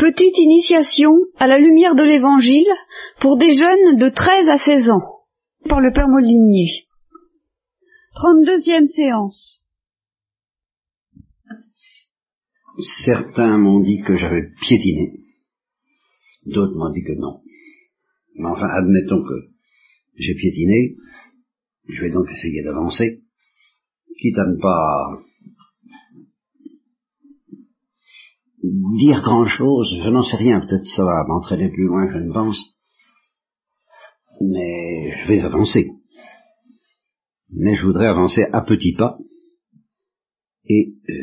Petite 0.00 0.38
initiation 0.38 1.12
à 1.36 1.46
la 1.46 1.58
lumière 1.58 1.94
de 1.94 2.02
l'Évangile 2.02 2.72
pour 3.20 3.36
des 3.36 3.52
jeunes 3.52 3.98
de 3.98 4.08
13 4.08 4.48
à 4.48 4.56
16 4.56 4.88
ans, 4.88 5.26
par 5.68 5.82
le 5.82 5.92
Père 5.92 6.08
Molinier. 6.08 6.86
32e 8.14 8.86
séance. 8.86 9.62
Certains 13.04 13.58
m'ont 13.58 13.80
dit 13.80 14.00
que 14.00 14.14
j'avais 14.14 14.48
piétiné, 14.62 15.20
d'autres 16.46 16.78
m'ont 16.78 16.92
dit 16.92 17.02
que 17.02 17.20
non. 17.20 17.42
Mais 18.36 18.48
enfin, 18.48 18.68
admettons 18.82 19.22
que 19.22 19.50
j'ai 20.16 20.34
piétiné, 20.34 20.96
je 21.86 22.00
vais 22.00 22.10
donc 22.10 22.26
essayer 22.30 22.62
d'avancer, 22.62 23.22
quitte 24.18 24.38
à 24.38 24.46
ne 24.46 24.58
pas 24.58 25.20
dire 28.62 29.22
grand-chose, 29.22 30.00
je 30.04 30.10
n'en 30.10 30.22
sais 30.22 30.36
rien, 30.36 30.60
peut-être 30.60 30.86
ça 30.86 31.04
va 31.04 31.24
m'entraîner 31.28 31.70
plus 31.70 31.84
loin, 31.84 32.10
je 32.12 32.18
ne 32.18 32.32
pense, 32.32 32.58
mais 34.40 35.12
je 35.16 35.28
vais 35.28 35.40
avancer. 35.42 35.90
Mais 37.50 37.74
je 37.74 37.84
voudrais 37.84 38.06
avancer 38.06 38.42
à 38.52 38.62
petits 38.62 38.94
pas, 38.94 39.18
et 40.64 40.94
euh, 41.08 41.14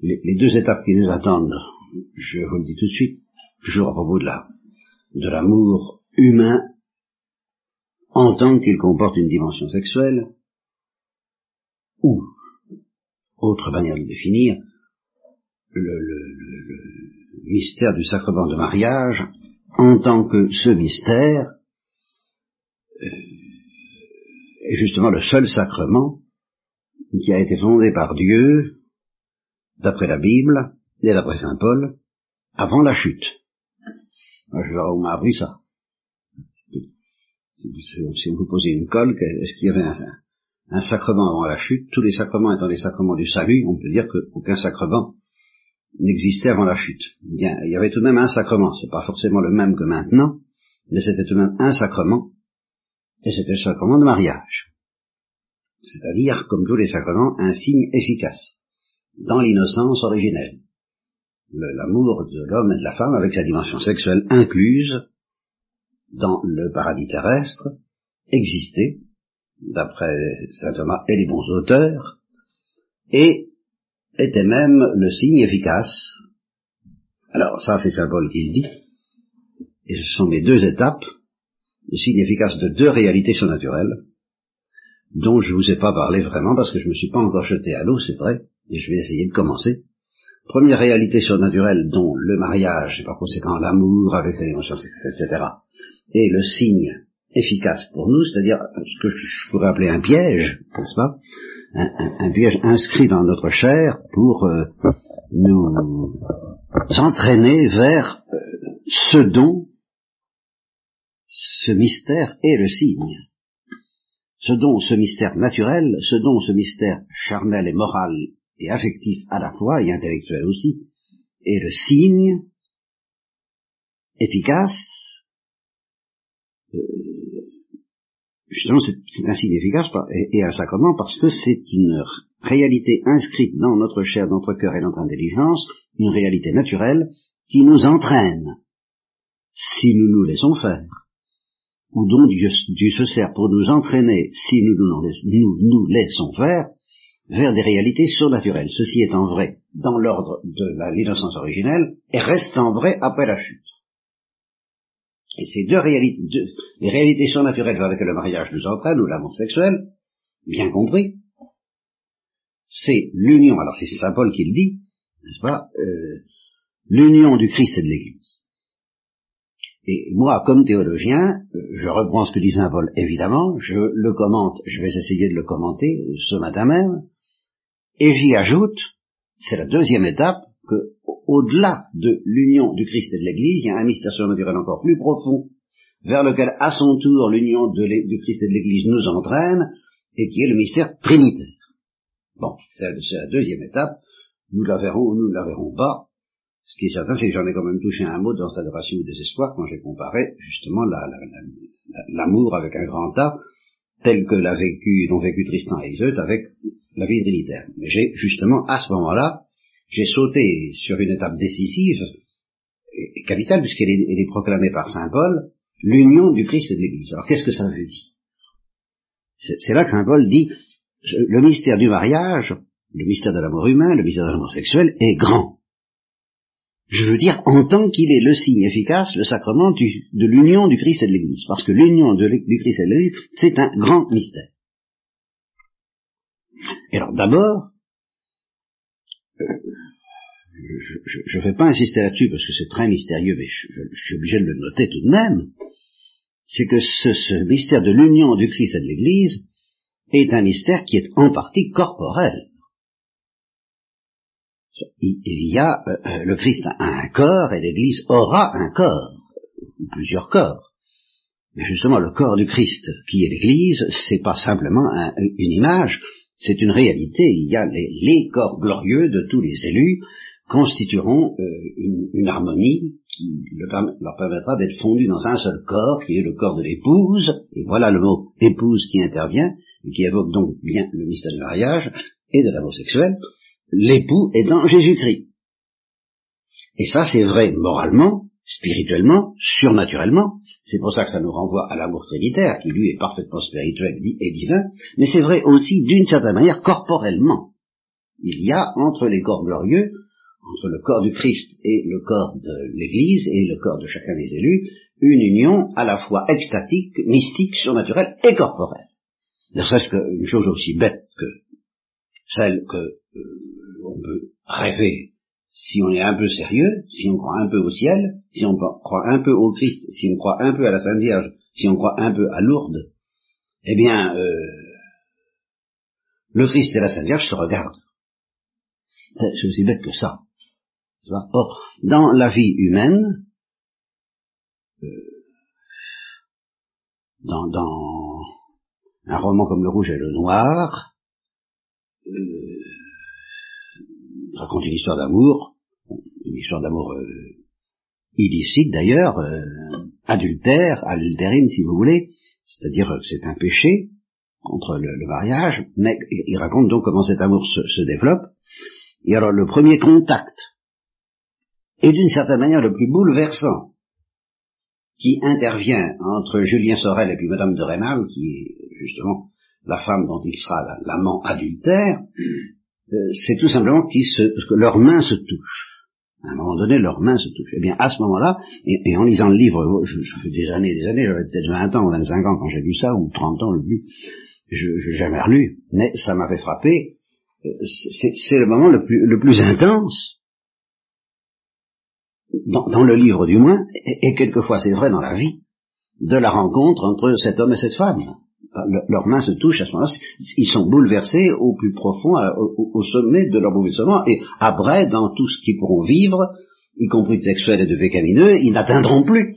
les, 0.00 0.36
deux 0.38 0.56
étapes 0.56 0.84
qui 0.84 0.94
nous 0.94 1.10
attendent, 1.10 1.54
je 2.14 2.40
vous 2.40 2.58
le 2.58 2.64
dis 2.64 2.76
tout 2.76 2.86
de 2.86 2.90
suite, 2.90 3.22
toujours 3.64 3.88
à 3.88 3.92
propos 3.92 4.18
de 4.18 4.24
la 4.24 4.48
de 5.14 5.30
l'amour 5.30 6.02
humain 6.18 6.62
en 8.10 8.34
tant 8.34 8.58
qu'il 8.58 8.76
comporte 8.78 9.16
une 9.16 9.28
dimension 9.28 9.68
sexuelle, 9.68 10.34
ou, 12.02 12.22
autre 13.36 13.70
manière 13.70 13.96
de 13.96 14.04
définir, 14.04 14.56
le, 15.80 15.98
le, 16.00 16.18
le, 16.38 17.42
mystère 17.44 17.94
du 17.94 18.04
sacrement 18.04 18.46
de 18.48 18.56
mariage 18.56 19.22
en 19.78 19.98
tant 19.98 20.26
que 20.26 20.48
ce 20.50 20.70
mystère 20.70 21.46
euh, 23.02 23.06
est 24.68 24.76
justement 24.78 25.10
le 25.10 25.20
seul 25.20 25.48
sacrement 25.48 26.20
qui 27.22 27.32
a 27.32 27.38
été 27.38 27.56
fondé 27.58 27.92
par 27.92 28.14
Dieu, 28.14 28.80
d'après 29.78 30.06
la 30.06 30.18
Bible 30.18 30.76
et 31.02 31.12
d'après 31.12 31.36
Saint 31.36 31.56
Paul, 31.58 31.98
avant 32.54 32.82
la 32.82 32.94
chute. 32.94 33.24
Où 34.52 35.00
m'a 35.00 35.14
appris 35.14 35.34
ça. 35.34 35.58
Si 37.54 38.30
on 38.30 38.36
vous 38.36 38.46
posait 38.46 38.70
une 38.70 38.86
colle, 38.86 39.16
est-ce 39.18 39.58
qu'il 39.58 39.68
y 39.68 39.70
avait 39.70 39.82
un, 39.82 39.94
un, 40.70 40.80
sacrement 40.80 41.30
avant 41.30 41.46
la 41.46 41.56
chute? 41.56 41.88
Tous 41.92 42.02
les 42.02 42.12
sacrements 42.12 42.54
étant 42.54 42.66
les 42.66 42.76
sacrements 42.76 43.16
du 43.16 43.26
salut, 43.26 43.64
on 43.66 43.76
peut 43.76 43.90
dire 43.90 44.06
qu'aucun 44.08 44.56
sacrement 44.56 45.14
n'existait 45.98 46.50
avant 46.50 46.64
la 46.64 46.76
chute. 46.76 47.02
Bien, 47.22 47.56
il 47.64 47.72
y 47.72 47.76
avait 47.76 47.90
tout 47.90 48.00
de 48.00 48.04
même 48.04 48.18
un 48.18 48.28
sacrement, 48.28 48.72
c'est 48.74 48.90
pas 48.90 49.04
forcément 49.04 49.40
le 49.40 49.50
même 49.50 49.76
que 49.76 49.84
maintenant, 49.84 50.40
mais 50.90 51.00
c'était 51.00 51.24
tout 51.24 51.34
de 51.34 51.40
même 51.40 51.56
un 51.58 51.72
sacrement, 51.72 52.30
et 53.24 53.30
c'était 53.30 53.52
le 53.52 53.64
sacrement 53.64 53.98
de 53.98 54.04
mariage. 54.04 54.72
C'est-à-dire, 55.82 56.46
comme 56.48 56.66
tous 56.66 56.76
les 56.76 56.88
sacrements, 56.88 57.36
un 57.38 57.52
signe 57.52 57.88
efficace, 57.92 58.60
dans 59.18 59.40
l'innocence 59.40 60.02
originelle. 60.04 60.60
L'amour 61.52 62.26
de 62.26 62.44
l'homme 62.44 62.72
et 62.72 62.78
de 62.78 62.84
la 62.84 62.96
femme 62.96 63.14
avec 63.14 63.32
sa 63.32 63.44
dimension 63.44 63.78
sexuelle 63.78 64.26
incluse 64.30 65.08
dans 66.12 66.40
le 66.44 66.72
paradis 66.72 67.06
terrestre 67.08 67.68
existait, 68.28 68.98
d'après 69.60 70.14
saint 70.52 70.72
Thomas 70.72 71.04
et 71.08 71.16
les 71.16 71.26
bons 71.26 71.48
auteurs, 71.50 72.20
et 73.10 73.50
était 74.18 74.44
même 74.44 74.82
le 74.94 75.10
signe 75.10 75.38
efficace. 75.38 75.94
Alors 77.32 77.60
ça 77.62 77.78
c'est 77.78 77.90
Saint 77.90 78.08
Paul 78.08 78.30
qui 78.30 78.46
le 78.46 78.52
dit, 78.52 78.66
et 79.88 79.96
ce 79.96 80.16
sont 80.16 80.26
mes 80.26 80.42
deux 80.42 80.64
étapes, 80.64 81.04
le 81.90 81.96
signe 81.96 82.18
efficace 82.18 82.58
de 82.58 82.68
deux 82.68 82.90
réalités 82.90 83.34
surnaturelles, 83.34 84.04
dont 85.14 85.40
je 85.40 85.50
ne 85.50 85.54
vous 85.54 85.70
ai 85.70 85.76
pas 85.76 85.92
parlé 85.92 86.22
vraiment 86.22 86.56
parce 86.56 86.72
que 86.72 86.78
je 86.78 86.84
ne 86.84 86.90
me 86.90 86.94
suis 86.94 87.10
pas 87.10 87.20
encore 87.20 87.42
jeté 87.42 87.74
à 87.74 87.84
l'eau, 87.84 87.98
c'est 87.98 88.16
vrai, 88.16 88.40
et 88.70 88.78
je 88.78 88.90
vais 88.90 88.98
essayer 88.98 89.26
de 89.26 89.32
commencer. 89.32 89.84
Première 90.46 90.78
réalité 90.78 91.20
surnaturelle 91.20 91.88
dont 91.90 92.14
le 92.16 92.38
mariage, 92.38 93.00
et 93.00 93.04
par 93.04 93.18
conséquent 93.18 93.58
l'amour 93.58 94.14
avec 94.14 94.38
les 94.38 94.48
émotions, 94.48 94.76
etc., 94.76 95.42
est 96.14 96.28
le 96.30 96.42
signe 96.42 97.06
efficace 97.34 97.84
pour 97.92 98.08
nous, 98.08 98.24
c'est-à-dire 98.24 98.58
ce 98.86 99.02
que 99.02 99.08
je 99.08 99.50
pourrais 99.50 99.68
appeler 99.68 99.88
un 99.88 100.00
piège, 100.00 100.60
n'est-ce 100.78 100.94
pas? 100.94 101.16
Un, 101.74 102.32
piège 102.32 102.58
inscrit 102.62 103.08
dans 103.08 103.24
notre 103.24 103.48
chair 103.48 103.98
pour 104.12 104.44
euh, 104.44 104.64
nous 105.32 106.14
entraîner 106.98 107.68
vers 107.68 108.22
euh, 108.32 108.36
ce 108.86 109.18
don, 109.18 109.68
ce 111.28 111.72
mystère 111.72 112.36
est 112.42 112.58
le 112.58 112.68
signe. 112.68 113.28
Ce 114.38 114.52
don, 114.52 114.78
ce 114.78 114.94
mystère 114.94 115.36
naturel, 115.36 115.96
ce 116.00 116.16
don, 116.16 116.40
ce 116.40 116.52
mystère 116.52 117.00
charnel 117.10 117.66
et 117.66 117.72
moral 117.72 118.14
et 118.58 118.70
affectif 118.70 119.24
à 119.30 119.40
la 119.40 119.52
fois 119.58 119.82
et 119.82 119.92
intellectuel 119.92 120.44
aussi, 120.44 120.88
est 121.44 121.62
le 121.62 121.70
signe 121.70 122.42
efficace 124.18 125.26
euh, 126.74 126.78
justement, 128.56 128.78
c'est 128.78 129.36
signe 129.36 129.54
efficace 129.54 129.86
et, 130.32 130.42
un 130.42 130.52
sacrement 130.52 130.94
parce 130.96 131.18
que 131.18 131.28
c'est 131.28 131.62
une 131.72 132.02
réalité 132.42 133.02
inscrite 133.04 133.56
dans 133.58 133.76
notre 133.76 134.02
chair, 134.02 134.26
notre 134.28 134.54
cœur 134.54 134.74
et 134.74 134.82
notre 134.82 134.98
intelligence, 134.98 135.66
une 135.98 136.10
réalité 136.10 136.52
naturelle 136.52 137.10
qui 137.48 137.64
nous 137.64 137.84
entraîne, 137.84 138.56
si 139.52 139.94
nous 139.94 140.08
nous 140.10 140.24
laissons 140.24 140.54
faire, 140.54 140.88
ou 141.92 142.06
dont 142.08 142.26
Dieu, 142.26 142.90
se 142.90 143.04
sert 143.04 143.32
pour 143.34 143.48
nous 143.48 143.70
entraîner, 143.70 144.30
si 144.32 144.62
nous 144.64 144.74
nous, 144.74 145.58
nous 145.62 145.86
laissons 145.86 146.32
faire, 146.32 146.66
vers 147.28 147.52
des 147.52 147.62
réalités 147.62 148.08
surnaturelles. 148.08 148.68
Ceci 148.70 149.02
étant 149.02 149.26
vrai 149.26 149.58
dans 149.74 149.98
l'ordre 149.98 150.40
de 150.44 150.64
l'innocence 150.96 151.36
originelle 151.36 151.96
et 152.12 152.20
restant 152.20 152.72
vrai 152.72 152.98
après 153.00 153.26
la 153.26 153.38
chute. 153.38 153.65
Et 155.38 155.44
ces 155.44 155.64
deux 155.66 155.78
réalités, 155.78 156.22
les 156.80 156.90
réalités 156.90 157.26
surnaturelles 157.28 157.76
vers 157.76 157.88
lesquelles 157.88 158.08
le 158.08 158.14
mariage 158.14 158.52
nous 158.52 158.66
entraîne, 158.66 159.00
ou 159.00 159.06
l'amour 159.06 159.36
sexuel, 159.36 159.92
bien 160.46 160.70
compris, 160.70 161.16
c'est 162.64 163.10
l'union, 163.14 163.58
alors 163.58 163.76
c'est 163.76 163.86
Saint 163.86 164.12
Paul 164.12 164.32
qui 164.32 164.44
le 164.44 164.52
dit, 164.52 164.80
n'est-ce 165.22 165.40
pas, 165.40 165.68
euh, 165.78 166.24
l'union 166.88 167.36
du 167.36 167.48
Christ 167.48 167.78
et 167.78 167.82
de 167.82 167.86
l'Église. 167.86 168.40
Et 169.88 170.10
moi, 170.14 170.42
comme 170.44 170.64
théologien, 170.64 171.42
euh, 171.54 171.60
je 171.74 171.88
reprends 171.88 172.24
ce 172.24 172.32
que 172.32 172.40
dit 172.40 172.52
Saint 172.52 172.70
Paul, 172.70 172.90
évidemment, 172.96 173.56
je 173.58 173.78
le 173.78 174.12
commente, 174.14 174.60
je 174.64 174.80
vais 174.80 174.88
essayer 174.88 175.28
de 175.28 175.34
le 175.34 175.44
commenter 175.44 176.06
ce 176.28 176.36
matin 176.36 176.64
même, 176.64 177.02
et 177.98 178.14
j'y 178.14 178.34
ajoute, 178.34 178.78
c'est 179.38 179.56
la 179.56 179.66
deuxième 179.66 180.06
étape, 180.06 180.42
que 180.68 180.96
au-delà 181.26 181.86
de 181.94 182.22
l'union 182.24 182.72
du 182.74 182.84
Christ 182.86 183.12
et 183.14 183.18
de 183.18 183.24
l'Église, 183.24 183.64
il 183.64 183.68
y 183.68 183.70
a 183.70 183.78
un 183.78 183.84
mystère 183.84 184.12
surnaturel 184.12 184.56
encore 184.56 184.80
plus 184.82 184.96
profond, 184.96 185.48
vers 186.04 186.22
lequel 186.22 186.50
à 186.58 186.70
son 186.72 186.98
tour 186.98 187.30
l'union 187.30 187.72
du 187.72 188.18
Christ 188.20 188.42
et 188.42 188.48
de 188.48 188.52
l'Église 188.52 188.86
nous 188.86 189.08
entraîne, 189.08 189.70
et 190.16 190.28
qui 190.28 190.42
est 190.42 190.48
le 190.48 190.56
mystère 190.56 190.98
trinitaire. 191.00 191.46
Bon, 192.36 192.56
c'est 192.70 192.84
la 192.84 193.28
deuxième 193.30 193.62
étape, 193.62 194.00
nous 194.52 194.62
la 194.62 194.78
verrons 194.78 195.00
ou 195.00 195.14
nous 195.14 195.28
ne 195.28 195.34
la 195.34 195.44
verrons 195.44 195.74
pas. 195.74 196.08
Ce 196.64 196.76
qui 196.78 196.86
est 196.86 196.94
certain, 196.94 197.16
c'est 197.16 197.28
que 197.28 197.32
j'en 197.32 197.46
ai 197.46 197.54
quand 197.54 197.64
même 197.64 197.80
touché 197.80 198.04
un 198.04 198.18
mot 198.18 198.34
dans 198.34 198.48
adoration 198.56 198.98
ou 198.98 199.04
désespoir 199.04 199.54
quand 199.54 199.66
j'ai 199.66 199.80
comparé 199.80 200.34
justement 200.38 200.82
l'amour 202.08 202.54
avec 202.56 202.74
un 202.74 202.86
grand 202.86 203.16
A, 203.18 203.38
tel 204.02 204.26
que 204.26 204.34
l'a 204.34 204.54
vécu, 204.54 205.06
l'ont 205.08 205.20
vécu 205.20 205.44
Tristan 205.44 205.80
et 205.80 205.92
Iseut 205.92 206.18
avec 206.18 206.52
la 206.96 207.06
vie 207.06 207.22
trinitaire. 207.22 207.68
Mais 207.76 207.88
j'ai 207.88 208.12
justement 208.14 208.64
à 208.66 208.80
ce 208.80 208.92
moment-là 208.92 209.45
j'ai 209.88 210.06
sauté 210.06 210.72
sur 210.74 210.98
une 210.98 211.12
étape 211.12 211.36
décisive 211.38 212.02
et 212.92 213.22
capitale, 213.24 213.60
puisqu'elle 213.60 213.88
est, 213.88 214.26
proclamée 214.28 214.70
par 214.70 214.88
Saint 214.88 215.10
Paul, 215.10 215.50
l'union 215.82 216.32
du 216.32 216.44
Christ 216.46 216.70
et 216.72 216.76
de 216.76 216.80
l'Église. 216.80 217.12
Alors 217.12 217.26
qu'est-ce 217.26 217.44
que 217.44 217.52
ça 217.52 217.68
veut 217.68 217.86
dire 217.86 218.04
C'est 219.36 219.74
là 219.74 219.84
que 219.84 219.90
Saint 219.90 220.04
Paul 220.04 220.28
dit, 220.28 220.50
le 221.02 221.40
mystère 221.42 221.78
du 221.78 221.88
mariage, 221.88 222.54
le 222.94 223.04
mystère 223.04 223.32
de 223.32 223.40
l'amour 223.40 223.66
humain, 223.66 223.94
le 223.94 224.02
mystère 224.02 224.26
de 224.26 224.32
l'amour 224.32 224.52
sexuel 224.54 224.94
est 224.98 225.16
grand. 225.16 225.58
Je 226.88 227.04
veux 227.04 227.18
dire, 227.18 227.42
en 227.46 227.66
tant 227.66 227.90
qu'il 227.90 228.10
est 228.10 228.24
le 228.24 228.34
signe 228.34 228.62
efficace, 228.62 229.14
le 229.16 229.24
sacrement 229.24 229.72
de 229.72 230.26
l'union 230.26 230.68
du 230.68 230.78
Christ 230.78 231.02
et 231.02 231.06
de 231.06 231.12
l'Église. 231.12 231.44
Parce 231.48 231.64
que 231.64 231.72
l'union 231.72 232.14
du 232.14 232.58
Christ 232.60 232.80
et 232.80 232.84
de 232.84 232.90
l'Église, 232.90 233.18
c'est 233.34 233.58
un 233.58 233.70
grand 233.76 234.08
mystère. 234.10 234.48
Et 236.92 236.96
alors 236.96 237.12
d'abord, 237.12 237.70
je 240.66 241.38
ne 241.38 241.44
vais 241.44 241.54
pas 241.54 241.66
insister 241.66 242.02
là-dessus 242.02 242.28
parce 242.30 242.44
que 242.46 242.52
c'est 242.52 242.68
très 242.68 242.88
mystérieux, 242.88 243.36
mais 243.38 243.46
je, 243.46 243.68
suis 243.94 244.16
obligé 244.16 244.40
de 244.40 244.46
le 244.46 244.58
noter 244.58 244.88
tout 244.88 245.00
de 245.00 245.10
même, 245.10 245.50
c'est 246.44 246.66
que 246.66 246.80
ce, 246.80 247.44
mystère 247.44 247.82
de 247.82 247.90
l'union 247.90 248.36
du 248.36 248.48
Christ 248.48 248.76
et 248.76 248.80
de 248.80 248.86
l'Église 248.86 249.44
est 250.12 250.32
un 250.32 250.42
mystère 250.42 250.84
qui 250.84 250.98
est 250.98 251.10
en 251.16 251.32
partie 251.32 251.70
corporel. 251.70 252.50
Il, 255.00 255.52
y 255.52 255.58
a, 255.58 255.82
euh, 255.86 255.96
euh, 256.06 256.24
le 256.24 256.36
Christ 256.36 256.62
a 256.66 257.04
un 257.04 257.08
corps 257.08 257.52
et 257.54 257.60
l'Église 257.60 258.04
aura 258.08 258.50
un 258.54 258.70
corps, 258.74 259.14
ou 259.78 259.88
plusieurs 259.90 260.28
corps. 260.28 260.72
Mais 261.54 261.64
justement, 261.64 261.98
le 261.98 262.10
corps 262.10 262.36
du 262.36 262.46
Christ, 262.46 262.84
qui 263.10 263.24
est 263.24 263.30
l'Église, 263.30 263.86
c'est 264.08 264.20
pas 264.22 264.36
simplement 264.36 264.90
une 265.16 265.52
image, 265.52 266.02
c'est 266.36 266.60
une 266.60 266.70
réalité. 266.70 267.22
Il 267.22 267.50
y 267.50 267.56
a 267.56 267.64
les, 267.64 268.28
corps 268.32 268.60
glorieux 268.60 269.08
de 269.08 269.26
tous 269.30 269.40
les 269.40 269.66
élus 269.66 270.00
constitueront 270.48 271.34
euh, 271.38 272.10
une, 272.14 272.28
harmonie 272.28 272.94
qui 273.08 273.42
leur 273.56 274.16
permettra 274.16 274.56
d'être 274.56 274.78
fondus 274.80 275.08
dans 275.08 275.26
un 275.26 275.38
seul 275.38 275.62
corps, 275.66 276.00
qui 276.06 276.18
est 276.18 276.22
le 276.22 276.34
corps 276.34 276.56
de 276.56 276.62
l'épouse. 276.62 277.46
Et 277.52 277.64
voilà 277.66 277.90
le 277.90 278.00
mot 278.00 278.32
épouse 278.40 278.86
qui 278.90 279.02
intervient, 279.02 279.52
et 279.84 279.90
qui 279.90 280.04
évoque 280.04 280.32
donc 280.32 280.54
bien 280.62 280.86
le 280.92 281.06
mystère 281.06 281.32
du 281.32 281.40
mariage 281.40 281.90
et 282.32 282.42
de 282.42 282.50
l'amour 282.50 282.74
sexuel 282.74 283.16
l'époux 283.72 284.30
étant 284.34 284.66
Jésus-Christ. 284.66 285.26
Et 286.78 286.86
ça, 286.86 287.06
c'est 287.10 287.24
vrai 287.24 287.52
moralement, 287.52 288.26
spirituellement, 288.44 289.34
surnaturellement. 289.38 290.40
C'est 290.64 290.78
pour 290.78 290.92
ça 290.92 291.04
que 291.04 291.10
ça 291.10 291.20
nous 291.20 291.32
renvoie 291.32 291.70
à 291.70 291.76
l'amour 291.76 292.04
trinitaire, 292.06 292.58
qui 292.62 292.70
lui 292.70 292.90
est 292.90 292.98
parfaitement 292.98 293.40
spirituel 293.40 293.98
et 294.02 294.32
divin, 294.32 294.64
mais 294.98 295.06
c'est 295.06 295.22
vrai 295.22 295.42
aussi 295.44 295.84
d'une 295.84 296.04
certaine 296.04 296.34
manière 296.34 296.60
corporellement. 296.60 297.52
Il 298.18 298.44
y 298.44 298.52
a 298.52 298.72
entre 298.76 299.06
les 299.06 299.20
corps 299.20 299.44
glorieux, 299.44 299.90
entre 300.46 300.68
le 300.68 300.80
corps 300.80 301.02
du 301.02 301.12
Christ 301.12 301.60
et 301.64 301.84
le 301.86 302.00
corps 302.00 302.36
de 302.36 302.78
l'Église 302.78 303.26
et 303.26 303.46
le 303.46 303.58
corps 303.60 303.78
de 303.78 303.86
chacun 303.86 304.14
des 304.14 304.34
élus, 304.34 304.70
une 305.00 305.20
union 305.20 305.72
à 305.74 305.84
la 305.84 305.98
fois 305.98 306.24
extatique, 306.28 306.96
mystique, 307.06 307.54
surnaturelle 307.56 308.16
et 308.22 308.34
corporelle. 308.34 308.86
Ne 309.54 309.62
serait-ce 309.62 309.88
qu'une 309.88 310.26
chose 310.26 310.46
aussi 310.46 310.74
bête 310.76 311.08
que 311.16 311.26
celle 312.28 312.64
que 312.68 312.76
euh, 312.76 313.20
on 313.84 314.00
peut 314.00 314.30
rêver 314.46 315.12
si 315.50 315.80
on 315.82 315.90
est 315.90 316.02
un 316.02 316.14
peu 316.14 316.28
sérieux, 316.28 316.84
si 316.90 317.08
on 317.08 317.16
croit 317.16 317.40
un 317.40 317.48
peu 317.48 317.58
au 317.58 317.70
ciel, 317.70 318.20
si 318.30 318.44
on 318.44 318.54
croit 318.56 319.08
un 319.08 319.22
peu 319.22 319.32
au 319.32 319.52
Christ, 319.52 319.90
si 319.90 320.10
on 320.12 320.18
croit 320.18 320.36
un 320.42 320.52
peu 320.52 320.66
à 320.66 320.70
la 320.70 320.82
Sainte 320.82 321.00
Vierge, 321.00 321.32
si 321.54 321.66
on 321.66 321.76
croit 321.76 321.98
un 321.98 322.12
peu 322.12 322.28
à 322.30 322.42
Lourdes, 322.42 322.92
eh 323.64 323.74
bien, 323.74 324.14
euh, 324.14 324.30
le 326.34 326.46
Christ 326.46 326.76
et 326.76 326.80
la 326.80 326.90
Sainte 326.90 327.06
Vierge 327.06 327.26
se 327.26 327.34
regardent. 327.34 327.80
C'est 329.18 329.46
aussi 329.46 329.64
bête 329.64 329.82
que 329.82 329.92
ça. 329.92 330.18
Or, 331.10 331.60
dans 331.82 332.12
la 332.12 332.30
vie 332.30 332.54
humaine, 332.58 333.24
euh, 334.82 334.88
dans, 337.22 337.48
dans, 337.48 338.20
un 339.06 339.18
roman 339.18 339.46
comme 339.46 339.62
Le 339.62 339.70
Rouge 339.70 339.90
et 339.90 339.98
le 339.98 340.12
Noir, 340.12 340.94
euh, 342.08 342.12
raconte 344.36 344.64
une 344.64 344.72
histoire 344.72 344.96
d'amour, 344.96 345.56
une 346.24 346.34
histoire 346.34 346.60
d'amour 346.60 346.92
euh, 346.92 347.36
illicite 348.16 348.72
d'ailleurs, 348.72 349.18
euh, 349.18 349.42
adultère, 350.04 350.82
adultérine 350.86 351.48
si 351.48 351.62
vous 351.64 351.76
voulez, 351.76 352.10
c'est-à-dire 352.44 352.88
que 352.88 353.04
c'est 353.06 353.24
un 353.24 353.34
péché 353.34 353.90
contre 354.42 354.78
le, 354.78 355.06
mariage, 355.06 355.66
mais 355.76 355.96
il 356.10 356.38
raconte 356.38 356.68
donc 356.68 356.84
comment 356.84 357.02
cet 357.02 357.20
amour 357.20 357.44
se, 357.44 357.82
développe. 357.82 358.22
Et 359.04 359.14
alors 359.16 359.32
le 359.32 359.46
premier 359.46 359.78
contact 359.78 360.36
est 361.82 361.92
d'une 361.92 362.08
certaine 362.08 362.38
manière 362.38 362.60
le 362.60 362.72
plus 362.72 362.90
bouleversant 362.90 363.72
qui 364.98 365.20
intervient 365.22 365.94
entre 366.00 366.42
Julien 366.42 366.76
Sorel 366.76 367.10
et 367.10 367.16
puis 367.16 367.28
Madame 367.28 367.54
de 367.54 367.62
Rémal, 367.62 368.06
qui 368.08 368.26
est 368.26 368.76
justement 368.80 369.30
la 369.66 369.78
femme 369.78 370.06
dont 370.06 370.20
il 370.24 370.34
sera 370.34 370.56
l'amant 370.86 371.20
adultère, 371.22 371.98
euh, 372.92 372.96
c'est 373.26 373.36
tout 373.38 373.48
simplement 373.48 373.82
que 373.82 374.54
leurs 374.54 374.78
mains 374.78 375.02
se 375.02 375.14
touchent. 375.14 375.72
À 376.22 376.32
un 376.32 376.36
moment 376.36 376.56
donné, 376.56 376.78
leurs 376.78 377.00
mains 377.00 377.18
se 377.18 377.28
touchent. 377.28 377.54
Eh 377.56 377.60
bien, 377.60 377.76
à 377.78 377.90
ce 377.90 378.00
moment-là, 378.00 378.38
et, 378.64 378.96
en 378.96 379.04
lisant 379.04 379.28
le 379.28 379.36
livre, 379.36 379.84
je, 379.84 380.00
je 380.00 380.14
fais 380.22 380.30
des 380.30 380.50
années, 380.50 380.74
des 380.74 380.86
années, 380.86 381.04
j'avais 381.04 381.24
peut-être 381.24 381.50
20 381.50 381.76
ans 381.76 381.86
ou 381.86 381.90
25 381.90 382.14
ans 382.26 382.38
quand 382.38 382.48
j'ai 382.48 382.62
lu 382.62 382.74
ça, 382.74 382.94
ou 382.94 383.10
30 383.12 383.42
ans 383.42 383.52
lu, 383.52 383.84
je 384.50 384.66
n'ai 384.66 384.96
jamais 384.96 385.20
relu, 385.20 385.58
mais 385.72 385.90
ça 385.94 386.14
m'avait 386.14 386.38
frappé. 386.38 386.96
Euh, 387.44 387.48
c'est 388.28 388.38
le 388.38 388.46
moment 388.46 388.68
le 388.68 388.84
plus, 388.84 389.06
le 389.06 389.20
plus 389.20 389.40
intense, 389.40 390.20
dans, 392.46 392.66
dans, 392.66 392.84
le 392.84 392.96
livre 392.96 393.26
du 393.26 393.38
moins, 393.38 393.64
et 394.02 394.14
quelquefois 394.14 394.60
c'est 394.60 394.72
vrai 394.72 394.90
dans 394.90 395.00
la 395.00 395.14
vie, 395.14 395.40
de 396.00 396.16
la 396.16 396.30
rencontre 396.30 396.84
entre 396.84 397.14
cet 397.16 397.40
homme 397.40 397.52
et 397.52 397.56
cette 397.56 397.74
femme 397.74 398.02
leurs 398.88 399.06
mains 399.06 399.22
se 399.22 399.32
touchent 399.32 399.60
à 399.60 399.66
ce 399.66 399.72
moment-là, 399.72 399.90
ils 400.36 400.50
sont 400.50 400.68
bouleversés 400.68 401.30
au 401.32 401.54
plus 401.54 401.72
profond, 401.72 402.14
au, 402.56 402.82
sommet 402.82 403.28
de 403.28 403.38
leur 403.38 403.52
bouleversement, 403.52 404.04
et 404.06 404.20
après, 404.40 404.88
dans 404.88 405.14
tout 405.14 405.28
ce 405.28 405.40
qu'ils 405.44 405.58
pourront 405.58 405.82
vivre, 405.82 406.18
y 406.78 406.86
compris 406.88 407.18
de 407.18 407.22
sexuel 407.22 407.60
et 407.60 407.66
de 407.66 407.76
fécamineux, 407.76 408.38
ils 408.40 408.52
n'atteindront 408.52 409.02
plus 409.02 409.36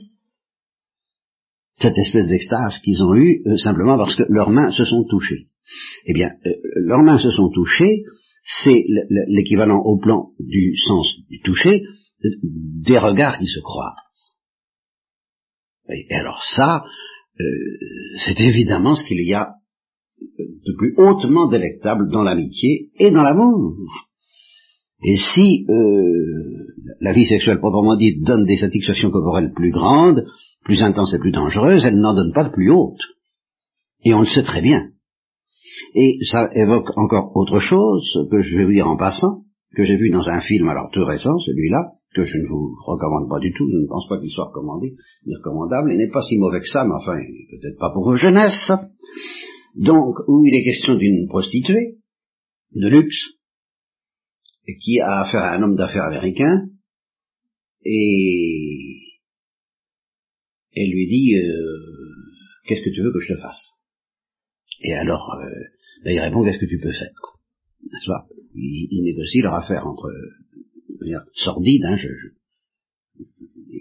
cette 1.78 1.96
espèce 1.96 2.26
d'extase 2.26 2.78
qu'ils 2.80 3.02
ont 3.02 3.14
eue 3.14 3.42
euh, 3.46 3.56
simplement 3.56 3.96
parce 3.96 4.14
que 4.14 4.24
leurs 4.28 4.50
mains 4.50 4.70
se 4.70 4.84
sont 4.84 5.04
touchées. 5.08 5.46
Eh 6.04 6.12
bien, 6.12 6.32
euh, 6.44 6.50
leurs 6.74 7.02
mains 7.02 7.18
se 7.18 7.30
sont 7.30 7.48
touchées, 7.48 8.02
c'est 8.42 8.84
l'équivalent 9.28 9.78
au 9.78 9.98
plan 9.98 10.28
du 10.38 10.76
sens 10.76 11.06
du 11.30 11.40
toucher 11.40 11.82
des 12.22 12.98
regards 12.98 13.38
qui 13.38 13.46
se 13.46 13.60
croisent. 13.60 13.96
Et 15.88 16.14
alors 16.14 16.42
ça, 16.44 16.84
euh, 17.40 17.44
c'est 18.24 18.40
évidemment 18.40 18.94
ce 18.94 19.04
qu'il 19.04 19.26
y 19.26 19.34
a 19.34 19.54
de 20.20 20.76
plus 20.76 20.94
hautement 20.96 21.48
délectable 21.48 22.10
dans 22.10 22.22
l'amitié 22.22 22.90
et 22.98 23.10
dans 23.10 23.22
l'amour. 23.22 23.74
Et 25.02 25.16
si 25.16 25.66
euh, 25.68 26.66
la 27.00 27.12
vie 27.12 27.26
sexuelle 27.26 27.58
proprement 27.58 27.96
dite 27.96 28.22
donne 28.22 28.44
des 28.44 28.56
satisfactions 28.56 29.10
corporelles 29.10 29.52
plus 29.54 29.70
grandes, 29.70 30.26
plus 30.64 30.82
intenses 30.82 31.14
et 31.14 31.18
plus 31.18 31.32
dangereuses, 31.32 31.86
elle 31.86 31.98
n'en 31.98 32.14
donne 32.14 32.32
pas 32.32 32.44
de 32.44 32.52
plus 32.52 32.70
hautes. 32.70 33.00
Et 34.04 34.12
on 34.12 34.20
le 34.20 34.26
sait 34.26 34.42
très 34.42 34.60
bien. 34.60 34.90
Et 35.94 36.18
ça 36.30 36.50
évoque 36.54 36.96
encore 36.96 37.34
autre 37.34 37.58
chose 37.60 38.26
que 38.30 38.40
je 38.40 38.56
vais 38.56 38.64
vous 38.64 38.72
dire 38.72 38.88
en 38.88 38.96
passant, 38.96 39.44
que 39.74 39.84
j'ai 39.84 39.96
vu 39.96 40.10
dans 40.10 40.28
un 40.28 40.40
film 40.40 40.68
alors 40.68 40.90
tout 40.92 41.04
récent, 41.04 41.38
celui-là, 41.46 41.92
que 42.14 42.22
je 42.22 42.38
ne 42.38 42.48
vous 42.48 42.74
recommande 42.86 43.28
pas 43.28 43.38
du 43.38 43.52
tout, 43.52 43.68
je 43.70 43.76
ne 43.76 43.86
pense 43.86 44.08
pas 44.08 44.18
qu'il 44.20 44.30
soit 44.30 44.46
recommandé, 44.46 44.94
ni 45.26 45.34
recommandable, 45.36 45.92
il 45.92 45.98
n'est 45.98 46.10
pas 46.10 46.22
si 46.22 46.38
mauvais 46.38 46.60
que 46.60 46.68
ça, 46.68 46.84
mais 46.84 46.94
enfin, 46.94 47.16
peut-être 47.50 47.78
pas 47.78 47.92
pour 47.92 48.04
vos 48.04 48.16
jeunesses. 48.16 48.72
Donc, 49.76 50.16
où 50.26 50.44
il 50.44 50.54
est 50.54 50.64
question 50.64 50.96
d'une 50.96 51.28
prostituée, 51.28 51.98
de 52.74 52.88
luxe, 52.88 53.20
qui 54.80 55.00
a 55.00 55.22
affaire 55.22 55.42
à 55.42 55.56
un 55.56 55.62
homme 55.62 55.76
d'affaires 55.76 56.04
américain, 56.04 56.68
et 57.84 59.00
elle 60.74 60.90
lui 60.90 61.06
dit, 61.06 61.34
euh, 61.36 62.08
qu'est-ce 62.66 62.82
que 62.82 62.94
tu 62.94 63.02
veux 63.02 63.12
que 63.12 63.20
je 63.20 63.34
te 63.34 63.40
fasse? 63.40 63.70
Et 64.82 64.94
alors, 64.94 65.34
euh, 65.40 65.48
ben, 66.04 66.12
il 66.12 66.20
répond, 66.20 66.42
qu'est-ce 66.42 66.58
que 66.58 66.66
tu 66.66 66.78
peux 66.80 66.92
faire? 66.92 67.10
Il, 68.54 68.88
il 68.90 69.04
négocie 69.04 69.42
leur 69.42 69.54
affaire 69.54 69.86
entre 69.86 70.10
sordide, 71.34 71.84
hein, 71.84 71.96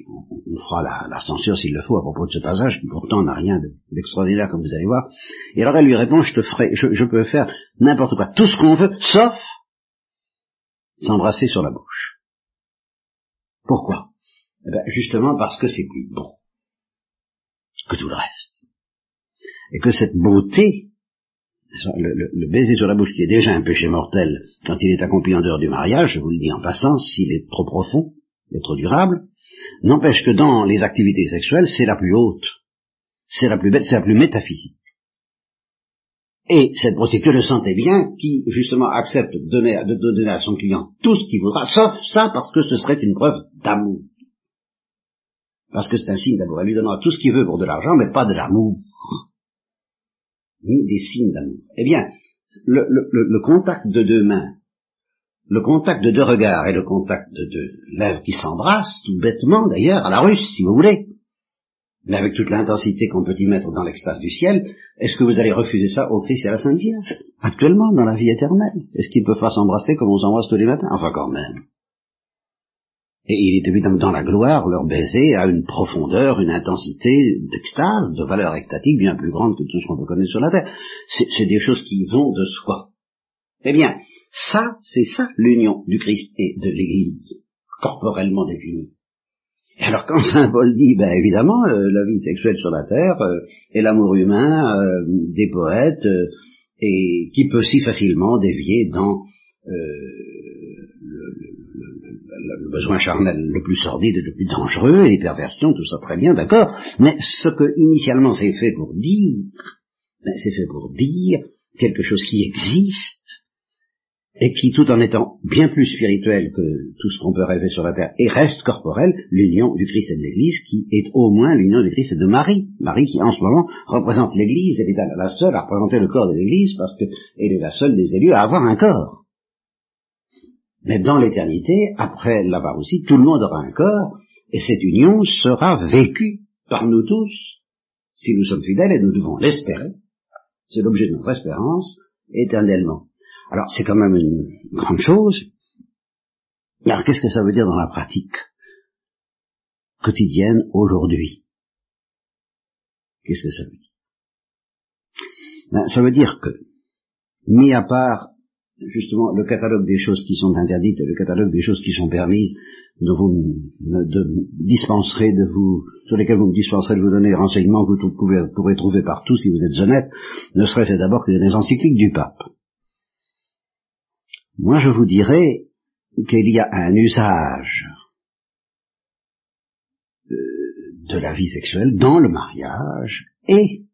on, 0.08 0.60
fera 0.68 1.08
la, 1.10 1.20
censure 1.20 1.58
s'il 1.58 1.74
le 1.74 1.82
faut 1.84 1.98
à 1.98 2.02
propos 2.02 2.26
de 2.26 2.32
ce 2.32 2.40
passage, 2.40 2.80
qui 2.80 2.88
pourtant 2.88 3.24
n'a 3.24 3.34
rien 3.34 3.60
d'extraordinaire, 3.92 4.50
comme 4.50 4.62
vous 4.62 4.74
allez 4.74 4.86
voir. 4.86 5.10
Et 5.56 5.62
alors 5.62 5.78
elle 5.78 5.86
lui 5.86 5.96
répond, 5.96 6.22
je 6.22 6.34
te 6.34 6.42
ferai, 6.42 6.70
je, 6.74 7.06
peux 7.06 7.24
faire 7.24 7.52
n'importe 7.80 8.16
quoi, 8.16 8.28
tout 8.28 8.48
ce 8.48 8.58
qu'on 8.58 8.76
veut, 8.76 8.92
sauf 9.00 9.36
s'embrasser 11.00 11.48
sur 11.48 11.62
la 11.62 11.72
bouche. 11.72 12.20
Pourquoi? 13.64 14.10
Eh 14.66 14.72
bien, 14.72 14.82
Justement 14.88 15.38
parce 15.38 15.58
que 15.60 15.68
c'est 15.68 15.88
plus 15.88 16.10
bon 16.12 16.40
que 17.90 17.96
tout 17.96 18.08
le 18.08 18.16
reste. 18.16 18.68
Et 19.74 19.80
que 19.80 19.92
cette 19.92 20.16
beauté 20.16 20.89
le, 21.98 22.50
baiser 22.50 22.76
sur 22.76 22.88
la 22.88 22.96
bouche 22.96 23.14
qui 23.14 23.24
est 23.24 23.28
déjà 23.28 23.54
un 23.54 23.62
péché 23.62 23.88
mortel 23.88 24.44
quand 24.66 24.78
il 24.80 24.92
est 24.92 25.04
accompli 25.04 25.36
en 25.36 25.42
dehors 25.42 25.60
du 25.60 25.70
mariage, 25.70 26.14
je 26.14 26.20
vous 26.20 26.30
le 26.30 26.40
dis 26.40 26.52
en 26.52 26.62
passant, 26.62 26.98
s'il 26.98 27.32
est 27.32 27.48
trop 27.50 27.66
profond 27.66 28.14
et 28.52 28.60
trop 28.62 28.76
durable, 28.76 29.24
n'empêche 29.84 30.24
que 30.24 30.32
dans 30.32 30.66
les 30.66 30.84
activités 30.84 31.28
sexuelles, 31.28 31.68
c'est 31.68 31.86
la 31.86 31.96
plus 31.96 32.14
haute, 32.16 32.46
c'est 33.28 33.50
la 33.50 33.58
plus 33.58 33.72
belle, 33.72 33.86
c'est 33.86 33.96
la 33.96 34.02
plus 34.02 34.18
métaphysique. 34.18 34.76
Et 36.50 36.72
cette 36.74 36.96
prostituée 36.96 37.32
le 37.32 37.44
sentait 37.44 37.76
bien, 37.76 38.16
qui 38.18 38.44
justement 38.48 38.90
accepte 38.90 39.34
de 39.34 39.50
donner, 39.52 39.76
de 39.86 39.96
donner 40.16 40.32
à 40.32 40.40
son 40.40 40.56
client 40.56 40.90
tout 41.04 41.16
ce 41.16 41.26
qu'il 41.30 41.42
voudra, 41.42 41.68
sauf 41.68 41.94
ça 42.12 42.32
parce 42.34 42.52
que 42.52 42.64
ce 42.64 42.78
serait 42.78 43.00
une 43.00 43.14
preuve 43.14 43.44
d'amour. 43.64 44.02
Parce 45.72 45.88
que 45.88 45.98
c'est 45.98 46.10
un 46.10 46.16
signe 46.16 46.40
d'amour. 46.40 46.60
Elle 46.62 46.68
lui 46.68 46.74
donnera 46.74 47.00
tout 47.04 47.12
ce 47.12 47.20
qu'il 47.20 47.34
veut 47.34 47.46
pour 47.46 47.60
de 47.60 47.66
l'argent, 47.66 47.96
mais 47.96 48.12
pas 48.12 48.26
de 48.26 48.34
l'amour 48.34 48.80
ni 50.64 50.86
des 50.86 51.00
signes 51.00 51.32
d'amour. 51.32 51.62
Eh 51.78 51.84
bien, 51.84 52.08
le, 52.66 53.40
contact 53.42 53.88
de 53.88 54.04
deux 54.04 54.24
mains, 54.24 54.56
le 55.48 55.62
contact 55.62 56.04
de 56.04 56.12
deux 56.12 56.24
regards 56.24 56.68
et 56.68 56.74
le 56.74 56.84
contact 56.84 57.32
de 57.32 57.46
deux 57.46 57.98
lèvres 57.98 58.22
qui 58.22 58.32
s'embrassent, 58.32 59.02
tout 59.06 59.20
bêtement 59.20 59.68
d'ailleurs, 59.68 60.06
à 60.06 60.10
la 60.10 60.22
russe, 60.22 60.56
si 60.56 60.64
vous 60.64 60.74
voulez, 60.74 61.08
mais 62.06 62.18
avec 62.18 62.34
toute 62.34 62.50
l'intensité 62.50 63.08
qu'on 63.08 63.24
peut 63.24 63.36
y 63.38 63.48
mettre 63.48 63.72
dans 63.72 63.84
l'extase 63.84 64.20
du 64.20 64.30
ciel, 64.30 64.64
est-ce 64.98 65.18
que 65.18 65.24
vous 65.24 65.40
allez 65.40 65.52
refuser 65.52 65.90
ça 65.90 66.12
au 66.12 66.22
Christ 66.22 66.46
et 66.46 66.50
à 66.50 66.52
la 66.52 66.58
Sainte 66.58 66.78
Vierge? 66.78 67.16
Actuellement, 67.40 67.94
dans 67.94 68.04
la 68.04 68.16
vie 68.16 68.30
éternelle. 68.30 68.82
Est-ce 68.96 69.10
qu'ils 69.10 69.24
peuvent 69.24 69.40
pas 69.40 69.52
s'embrasser 69.52 69.96
comme 69.96 70.10
on 70.10 70.18
s'embrasse 70.18 70.48
tous 70.50 70.56
les 70.56 70.66
matins? 70.66 70.90
Enfin, 70.92 71.12
quand 71.14 71.30
même. 71.30 71.66
Et 73.32 73.36
il 73.36 73.58
est 73.58 73.70
évident 73.70 73.94
que 73.94 74.02
dans 74.02 74.12
la 74.12 74.24
gloire, 74.24 74.68
leur 74.68 74.88
baiser 74.88 75.36
a 75.36 75.46
une 75.46 75.64
profondeur, 75.64 76.40
une 76.40 76.50
intensité 76.50 77.38
d'extase, 77.52 78.16
de 78.18 78.28
valeur 78.28 78.56
extatique 78.56 78.98
bien 78.98 79.16
plus 79.16 79.30
grande 79.30 79.56
que 79.56 79.62
tout 79.62 79.80
ce 79.80 79.88
qu'on 79.88 80.00
peut 80.00 80.08
connaître 80.08 80.32
sur 80.32 80.40
la 80.40 80.50
terre. 80.50 80.68
C'est 81.10 81.46
des 81.46 81.60
choses 81.60 81.84
qui 81.84 82.06
vont 82.12 82.32
de 82.32 82.46
soi. 82.46 82.90
Eh 83.64 83.72
bien, 83.72 83.98
ça, 84.32 84.78
c'est 84.82 85.06
ça 85.06 85.30
l'union 85.38 85.84
du 85.86 86.00
Christ 86.00 86.34
et 86.40 86.56
de 86.58 86.70
l'Église, 86.72 87.44
corporellement 87.80 88.46
définie. 88.46 88.90
Et 89.80 89.84
alors 89.84 90.08
quand 90.08 90.24
Saint 90.24 90.50
Paul 90.52 90.76
dit, 90.76 90.96
ben 90.98 91.12
évidemment, 91.12 91.64
euh, 91.68 91.88
la 91.92 92.06
vie 92.06 92.20
sexuelle 92.20 92.58
sur 92.58 92.72
la 92.72 92.84
terre 92.84 93.22
euh, 93.22 93.42
et 93.74 93.82
l'amour 93.82 94.16
humain 94.16 94.76
euh, 94.76 95.06
des 95.08 95.52
poètes, 95.52 96.08
et 96.82 97.30
qui 97.36 97.48
peut 97.50 97.62
si 97.62 97.82
facilement 97.82 98.40
dévier 98.40 98.90
dans 98.92 99.22
le, 102.58 102.72
besoin 102.72 102.98
charnel 102.98 103.38
le 103.38 103.64
plus 103.64 103.78
sordide 103.78 104.18
et 104.18 104.22
le 104.22 104.34
plus 104.34 104.46
dangereux, 104.46 105.08
les 105.08 105.20
perversions, 105.20 105.74
tout 105.74 105.86
ça 105.86 105.98
très 106.02 106.18
bien, 106.18 106.34
d'accord, 106.34 106.76
mais 107.00 107.16
ce 107.20 107.50
que 107.50 107.74
initialement 107.78 108.34
c'est 108.34 108.54
fait 108.54 108.74
pour 108.74 108.94
dire, 108.96 109.44
ben, 110.24 110.34
c'est 110.36 110.52
fait 110.52 110.68
pour 110.70 110.92
dire 110.94 111.40
quelque 111.78 112.04
chose 112.04 112.24
qui 112.24 112.44
existe, 112.44 113.46
et 114.42 114.54
qui, 114.54 114.72
tout 114.72 114.90
en 114.90 115.02
étant 115.02 115.38
bien 115.44 115.68
plus 115.68 115.86
spirituel 115.86 116.52
que 116.56 116.62
tout 117.00 117.10
ce 117.10 117.20
qu'on 117.20 117.34
peut 117.34 117.44
rêver 117.44 117.68
sur 117.68 117.84
la 117.84 117.94
terre, 117.94 118.14
et 118.18 118.30
reste 118.30 118.64
corporel, 118.64 119.14
l'union 119.32 119.76
du 119.76 119.86
Christ 119.86 120.12
et 120.12 120.18
de 120.18 120.22
l'Église, 120.22 120.62
qui 120.70 120.88
est 120.92 121.10
au 121.14 121.32
moins 121.32 121.56
l'union 121.56 121.84
du 121.84 121.92
Christ 121.92 122.14
et 122.14 122.20
de 122.20 122.26
Marie. 122.26 122.70
Marie 122.80 123.06
qui, 123.06 123.22
en 123.22 123.32
ce 123.32 123.42
moment, 123.42 123.68
représente 123.88 124.36
l'Église, 124.36 124.80
elle 124.80 124.90
est 124.90 125.18
la 125.18 125.30
seule 125.30 125.56
à 125.56 125.64
représenter 125.64 126.00
le 126.00 126.08
corps 126.08 126.28
de 126.28 126.38
l'Église, 126.38 126.76
parce 126.78 126.96
qu'elle 126.98 127.52
est 127.52 127.60
la 127.60 127.72
seule 127.72 127.96
des 127.96 128.16
élus 128.16 128.32
à 128.32 128.44
avoir 128.44 128.64
un 128.64 128.76
corps. 128.78 129.26
Mais 130.84 131.00
dans 131.00 131.18
l'éternité, 131.18 131.94
après 131.98 132.44
l'avoir 132.44 132.78
aussi, 132.78 133.04
tout 133.04 133.18
le 133.18 133.24
monde 133.24 133.44
aura 133.44 133.62
un 133.62 133.72
corps, 133.72 134.20
et 134.52 134.60
cette 134.60 134.82
union 134.82 135.24
sera 135.24 135.86
vécue 135.88 136.42
par 136.70 136.86
nous 136.88 137.06
tous, 137.06 137.32
si 138.12 138.36
nous 138.36 138.46
sommes 138.46 138.64
fidèles, 138.64 138.92
et 138.92 139.00
nous 139.00 139.12
devons 139.12 139.38
l'espérer. 139.38 139.94
C'est 140.68 140.82
l'objet 140.82 141.08
de 141.08 141.16
notre 141.16 141.32
espérance, 141.32 142.00
éternellement. 142.32 143.08
Alors 143.52 143.66
c'est 143.76 143.84
quand 143.84 143.96
même 143.96 144.16
une 144.16 144.60
grande 144.74 145.00
chose. 145.00 145.46
Alors 146.86 147.04
qu'est-ce 147.04 147.22
que 147.22 147.30
ça 147.30 147.44
veut 147.44 147.52
dire 147.52 147.66
dans 147.66 147.76
la 147.76 147.88
pratique 147.88 148.36
quotidienne 150.02 150.70
aujourd'hui? 150.74 151.44
Qu'est-ce 153.24 153.44
que 153.44 153.52
ça 153.52 153.64
veut 153.66 153.78
dire? 153.78 153.92
Ben, 155.72 155.88
Ça 155.88 156.02
veut 156.02 156.12
dire 156.12 156.40
que, 156.42 156.50
mis 157.48 157.74
à 157.74 157.84
part 157.84 158.30
justement 158.88 159.34
le 159.36 159.46
catalogue 159.46 159.86
des 159.86 159.98
choses 159.98 160.24
qui 160.26 160.36
sont 160.36 160.54
interdites 160.56 161.00
et 161.00 161.06
le 161.06 161.16
catalogue 161.16 161.52
des 161.52 161.62
choses 161.62 161.82
qui 161.84 161.92
sont 161.92 162.10
permises, 162.10 162.56
vous 163.02 163.30
me 163.30 164.06
de 164.06 165.54
vous, 165.54 165.86
sur 166.08 166.18
lesquels 166.18 166.38
vous 166.38 166.48
me 166.48 166.54
dispenserez 166.54 166.96
de 166.96 167.02
vous 167.02 167.12
donner 167.12 167.30
des 167.30 167.36
renseignements 167.36 167.86
que 167.86 168.02
vous 168.02 168.16
pourrez 168.54 168.76
trouver 168.76 169.04
partout 169.04 169.38
si 169.38 169.50
vous 169.50 169.64
êtes 169.64 169.80
honnête, 169.80 170.10
ne 170.56 170.66
serait-ce 170.66 170.98
d'abord 170.98 171.26
que 171.26 171.32
des 171.32 171.56
encycliques 171.56 171.96
du 171.96 172.12
pape. 172.12 172.40
Moi, 174.58 174.80
je 174.80 174.90
vous 174.90 175.06
dirais 175.06 175.68
qu'il 176.28 176.50
y 176.50 176.60
a 176.60 176.68
un 176.70 176.94
usage 176.94 177.86
euh, 180.30 180.36
de 181.08 181.18
la 181.18 181.34
vie 181.34 181.48
sexuelle 181.48 181.96
dans 181.96 182.20
le 182.20 182.30
mariage 182.30 183.28
et 183.48 183.86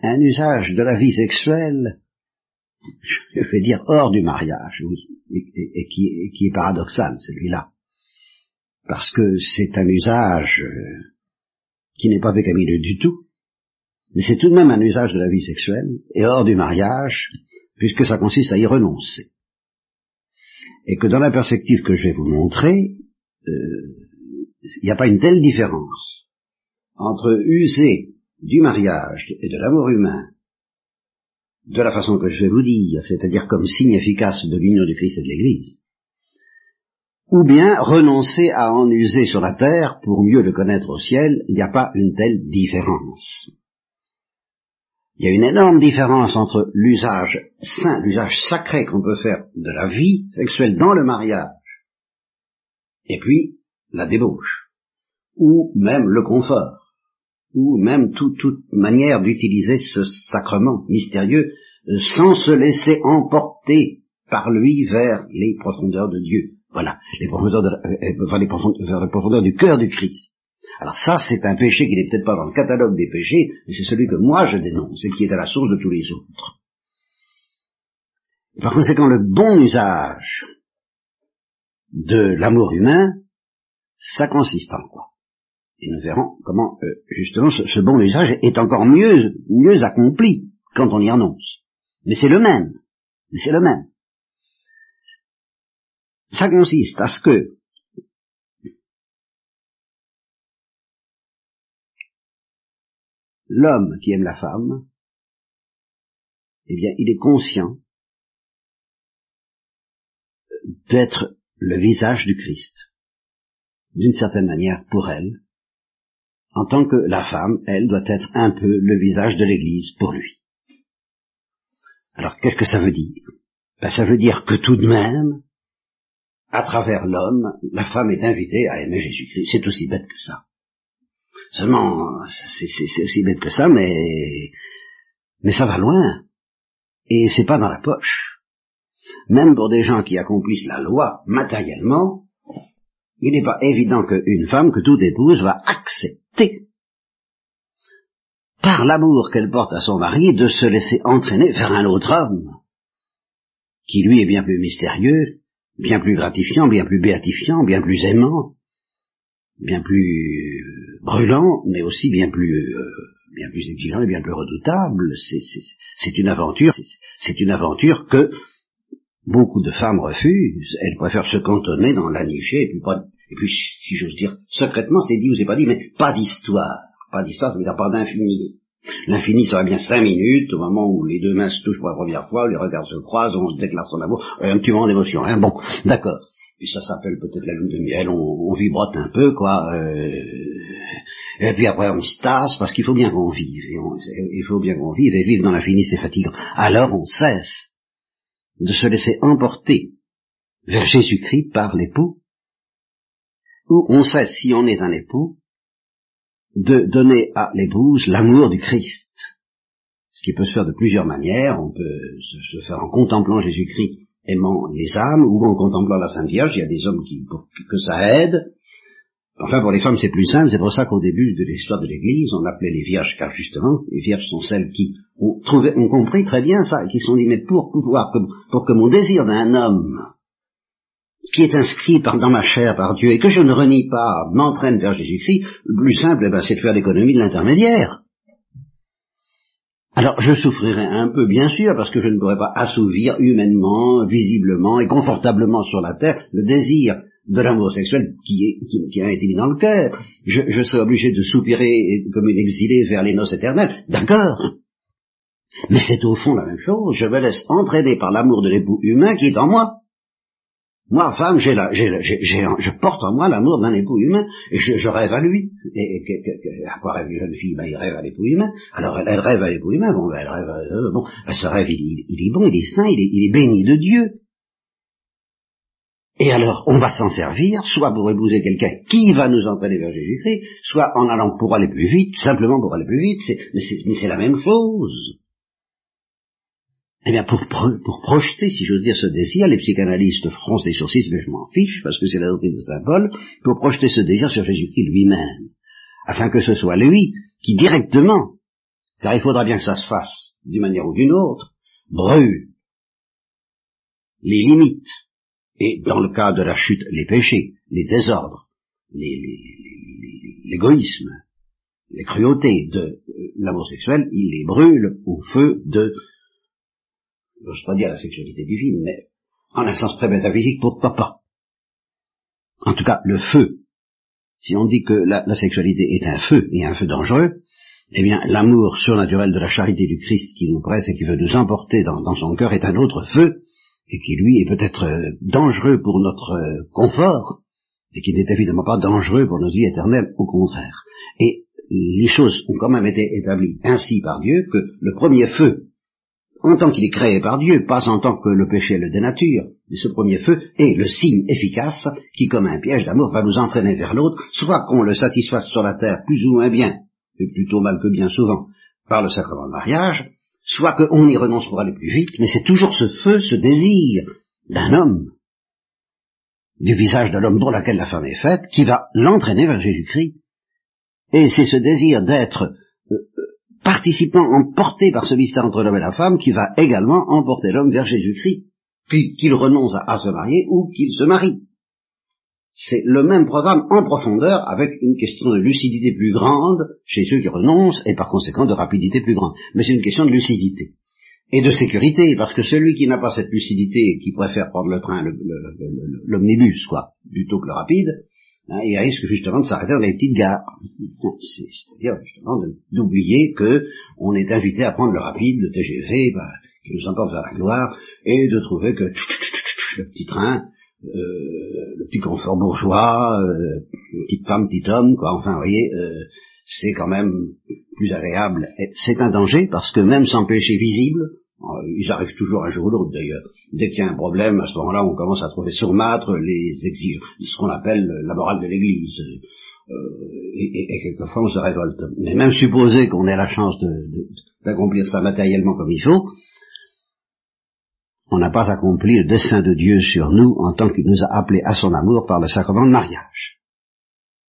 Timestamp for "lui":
64.50-64.84, 120.12-120.38, 154.02-154.22, 265.20-265.50, 296.76-297.12, 334.16-334.40